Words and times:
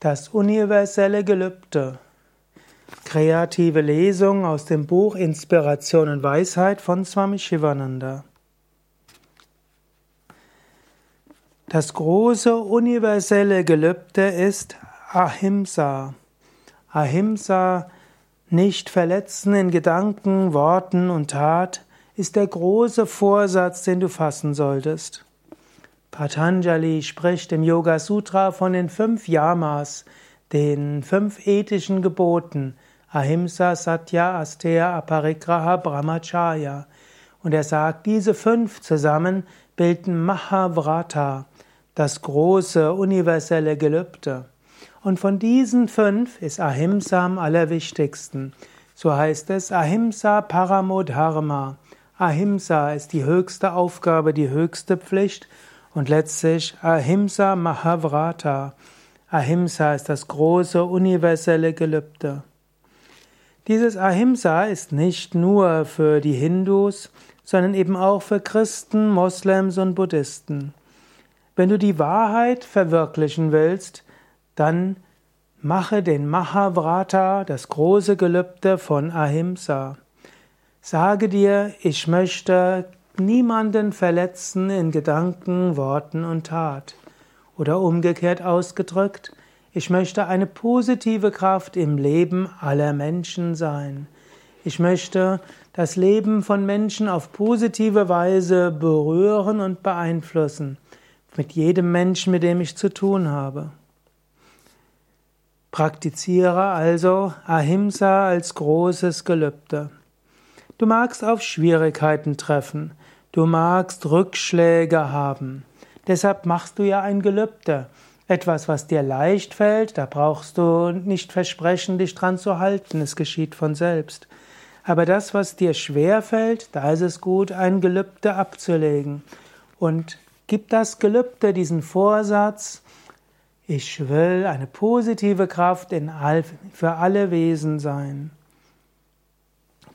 Das 0.00 0.28
universelle 0.28 1.24
Gelübde. 1.24 1.98
Kreative 3.06 3.80
Lesung 3.80 4.44
aus 4.44 4.66
dem 4.66 4.86
Buch 4.86 5.16
Inspiration 5.16 6.10
und 6.10 6.22
Weisheit 6.22 6.82
von 6.82 7.06
Swami 7.06 7.38
Shivananda. 7.38 8.24
Das 11.70 11.94
große 11.94 12.54
universelle 12.54 13.64
Gelübde 13.64 14.28
ist 14.28 14.76
Ahimsa. 15.12 16.12
Ahimsa, 16.90 17.90
nicht 18.50 18.90
verletzen 18.90 19.54
in 19.54 19.70
Gedanken, 19.70 20.52
Worten 20.52 21.08
und 21.08 21.30
Tat, 21.30 21.86
ist 22.16 22.36
der 22.36 22.46
große 22.46 23.06
Vorsatz, 23.06 23.82
den 23.84 24.00
du 24.00 24.08
fassen 24.08 24.52
solltest. 24.52 25.25
Patanjali 26.16 27.02
spricht 27.02 27.52
im 27.52 27.62
Yoga 27.62 27.98
Sutra 27.98 28.50
von 28.50 28.72
den 28.72 28.88
fünf 28.88 29.28
Yamas, 29.28 30.06
den 30.50 31.02
fünf 31.02 31.46
ethischen 31.46 32.00
Geboten, 32.00 32.74
Ahimsa, 33.10 33.76
Satya, 33.76 34.40
Asteya, 34.40 34.96
Aparigraha, 34.96 35.76
Brahmacharya. 35.76 36.86
Und 37.42 37.52
er 37.52 37.64
sagt, 37.64 38.06
diese 38.06 38.32
fünf 38.32 38.80
zusammen 38.80 39.42
bilden 39.76 40.24
Mahavrata, 40.24 41.44
das 41.94 42.22
große 42.22 42.94
universelle 42.94 43.76
Gelübde. 43.76 44.46
Und 45.02 45.20
von 45.20 45.38
diesen 45.38 45.86
fünf 45.86 46.40
ist 46.40 46.60
Ahimsa 46.60 47.26
am 47.26 47.38
allerwichtigsten. 47.38 48.54
So 48.94 49.14
heißt 49.14 49.50
es 49.50 49.70
Ahimsa 49.70 50.40
Paramodharma. 50.40 51.76
Ahimsa 52.16 52.94
ist 52.94 53.12
die 53.12 53.24
höchste 53.24 53.74
Aufgabe, 53.74 54.32
die 54.32 54.48
höchste 54.48 54.96
Pflicht 54.96 55.46
und 55.96 56.10
letztlich 56.10 56.76
Ahimsa 56.82 57.56
Mahavrata. 57.56 58.74
Ahimsa 59.30 59.94
ist 59.94 60.10
das 60.10 60.28
große 60.28 60.84
universelle 60.84 61.72
Gelübde. 61.72 62.42
Dieses 63.66 63.96
Ahimsa 63.96 64.64
ist 64.64 64.92
nicht 64.92 65.34
nur 65.34 65.86
für 65.86 66.20
die 66.20 66.34
Hindus, 66.34 67.10
sondern 67.44 67.72
eben 67.72 67.96
auch 67.96 68.20
für 68.20 68.40
Christen, 68.40 69.08
Moslems 69.08 69.78
und 69.78 69.94
Buddhisten. 69.94 70.74
Wenn 71.56 71.70
du 71.70 71.78
die 71.78 71.98
Wahrheit 71.98 72.64
verwirklichen 72.64 73.50
willst, 73.50 74.04
dann 74.54 74.96
mache 75.62 76.02
den 76.02 76.28
Mahavrata, 76.28 77.44
das 77.44 77.68
große 77.68 78.18
Gelübde 78.18 78.76
von 78.76 79.10
Ahimsa. 79.10 79.96
Sage 80.82 81.30
dir, 81.30 81.72
ich 81.80 82.06
möchte 82.06 82.84
niemanden 83.20 83.92
verletzen 83.92 84.70
in 84.70 84.90
Gedanken, 84.90 85.76
Worten 85.76 86.24
und 86.24 86.46
Tat. 86.46 86.94
Oder 87.56 87.80
umgekehrt 87.80 88.42
ausgedrückt, 88.42 89.32
ich 89.72 89.90
möchte 89.90 90.26
eine 90.26 90.46
positive 90.46 91.30
Kraft 91.30 91.76
im 91.76 91.98
Leben 91.98 92.48
aller 92.60 92.92
Menschen 92.92 93.54
sein. 93.54 94.06
Ich 94.64 94.78
möchte 94.78 95.40
das 95.74 95.96
Leben 95.96 96.42
von 96.42 96.64
Menschen 96.64 97.08
auf 97.08 97.32
positive 97.32 98.08
Weise 98.08 98.70
berühren 98.70 99.60
und 99.60 99.82
beeinflussen, 99.82 100.78
mit 101.36 101.52
jedem 101.52 101.92
Menschen, 101.92 102.30
mit 102.30 102.42
dem 102.42 102.60
ich 102.60 102.76
zu 102.76 102.88
tun 102.88 103.28
habe. 103.28 103.70
Praktiziere 105.70 106.62
also 106.62 107.34
Ahimsa 107.46 108.28
als 108.28 108.54
großes 108.54 109.24
Gelübde. 109.24 109.90
Du 110.78 110.86
magst 110.86 111.24
auf 111.24 111.42
Schwierigkeiten 111.42 112.36
treffen, 112.36 112.92
Du 113.36 113.44
magst 113.44 114.06
Rückschläge 114.06 115.10
haben. 115.10 115.62
Deshalb 116.06 116.46
machst 116.46 116.78
du 116.78 116.84
ja 116.84 117.02
ein 117.02 117.20
Gelübde. 117.20 117.86
Etwas, 118.28 118.66
was 118.66 118.86
dir 118.86 119.02
leicht 119.02 119.52
fällt, 119.52 119.98
da 119.98 120.06
brauchst 120.06 120.56
du 120.56 120.90
nicht 120.90 121.32
versprechen, 121.32 121.98
dich 121.98 122.14
dran 122.14 122.38
zu 122.38 122.58
halten. 122.58 123.02
Es 123.02 123.14
geschieht 123.14 123.54
von 123.54 123.74
selbst. 123.74 124.26
Aber 124.84 125.04
das, 125.04 125.34
was 125.34 125.56
dir 125.56 125.74
schwer 125.74 126.22
fällt, 126.22 126.74
da 126.74 126.92
ist 126.92 127.02
es 127.02 127.20
gut, 127.20 127.52
ein 127.52 127.82
Gelübde 127.82 128.34
abzulegen. 128.36 129.22
Und 129.78 130.18
gib 130.46 130.70
das 130.70 130.98
Gelübde, 130.98 131.52
diesen 131.52 131.82
Vorsatz, 131.82 132.82
ich 133.66 134.08
will 134.08 134.46
eine 134.46 134.66
positive 134.66 135.46
Kraft 135.46 135.92
all, 135.92 136.42
für 136.72 136.92
alle 136.92 137.30
Wesen 137.30 137.80
sein. 137.80 138.30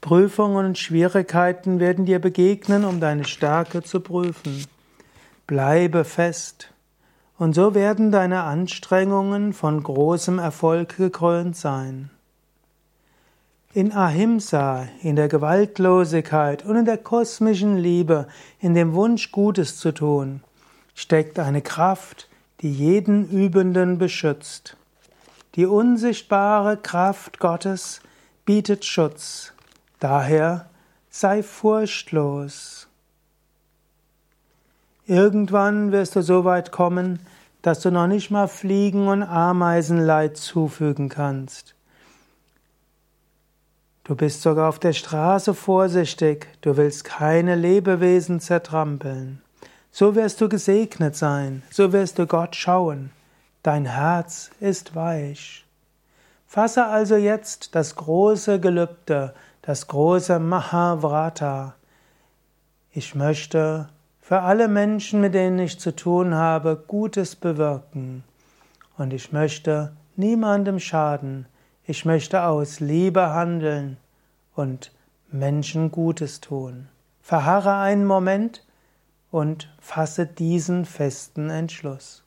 Prüfungen 0.01 0.65
und 0.65 0.77
Schwierigkeiten 0.79 1.79
werden 1.79 2.05
dir 2.05 2.19
begegnen, 2.19 2.85
um 2.85 2.99
deine 2.99 3.23
Stärke 3.23 3.83
zu 3.83 3.99
prüfen. 3.99 4.65
Bleibe 5.45 6.03
fest. 6.03 6.73
Und 7.37 7.53
so 7.53 7.75
werden 7.75 8.11
deine 8.11 8.43
Anstrengungen 8.43 9.53
von 9.53 9.81
großem 9.81 10.39
Erfolg 10.39 10.97
gekrönt 10.97 11.55
sein. 11.55 12.09
In 13.73 13.93
Ahimsa, 13.93 14.87
in 15.01 15.15
der 15.15 15.27
Gewaltlosigkeit 15.27 16.65
und 16.65 16.75
in 16.75 16.85
der 16.85 16.97
kosmischen 16.97 17.77
Liebe, 17.77 18.27
in 18.59 18.73
dem 18.73 18.93
Wunsch 18.93 19.31
Gutes 19.31 19.77
zu 19.77 19.93
tun, 19.93 20.41
steckt 20.93 21.39
eine 21.39 21.61
Kraft, 21.61 22.27
die 22.61 22.71
jeden 22.71 23.29
Übenden 23.29 23.97
beschützt. 23.97 24.77
Die 25.55 25.65
unsichtbare 25.65 26.77
Kraft 26.77 27.39
Gottes 27.39 28.01
bietet 28.45 28.83
Schutz. 28.83 29.53
Daher 30.01 30.65
sei 31.11 31.43
furchtlos. 31.43 32.87
Irgendwann 35.05 35.91
wirst 35.91 36.15
du 36.15 36.23
so 36.23 36.43
weit 36.43 36.71
kommen, 36.71 37.19
dass 37.61 37.81
du 37.81 37.91
noch 37.91 38.07
nicht 38.07 38.31
mal 38.31 38.47
Fliegen 38.47 39.07
und 39.07 39.21
Ameisen 39.21 39.99
Leid 39.99 40.37
zufügen 40.37 41.07
kannst. 41.07 41.75
Du 44.03 44.15
bist 44.15 44.41
sogar 44.41 44.69
auf 44.69 44.79
der 44.79 44.93
Straße 44.93 45.53
vorsichtig, 45.53 46.47
du 46.61 46.77
willst 46.77 47.03
keine 47.03 47.53
Lebewesen 47.53 48.39
zertrampeln. 48.39 49.43
So 49.91 50.15
wirst 50.15 50.41
du 50.41 50.49
gesegnet 50.49 51.15
sein, 51.15 51.61
so 51.69 51.93
wirst 51.93 52.17
du 52.17 52.25
Gott 52.25 52.55
schauen. 52.55 53.11
Dein 53.61 53.85
Herz 53.85 54.49
ist 54.59 54.95
weich. 54.95 55.63
Fasse 56.47 56.87
also 56.87 57.17
jetzt 57.17 57.75
das 57.75 57.95
große 57.95 58.59
Gelübde, 58.59 59.35
das 59.61 59.87
große 59.87 60.39
Mahavrata. 60.39 61.75
Ich 62.91 63.15
möchte 63.15 63.89
für 64.21 64.41
alle 64.41 64.67
Menschen, 64.67 65.21
mit 65.21 65.33
denen 65.33 65.59
ich 65.59 65.79
zu 65.79 65.95
tun 65.95 66.35
habe, 66.35 66.81
Gutes 66.87 67.35
bewirken. 67.35 68.23
Und 68.97 69.13
ich 69.13 69.31
möchte 69.31 69.93
niemandem 70.15 70.79
schaden. 70.79 71.45
Ich 71.85 72.05
möchte 72.05 72.43
aus 72.43 72.79
Liebe 72.79 73.33
handeln 73.33 73.97
und 74.55 74.91
Menschen 75.31 75.91
Gutes 75.91 76.41
tun. 76.41 76.87
Verharre 77.21 77.75
einen 77.75 78.05
Moment 78.05 78.65
und 79.31 79.73
fasse 79.79 80.25
diesen 80.25 80.85
festen 80.85 81.49
Entschluss. 81.49 82.20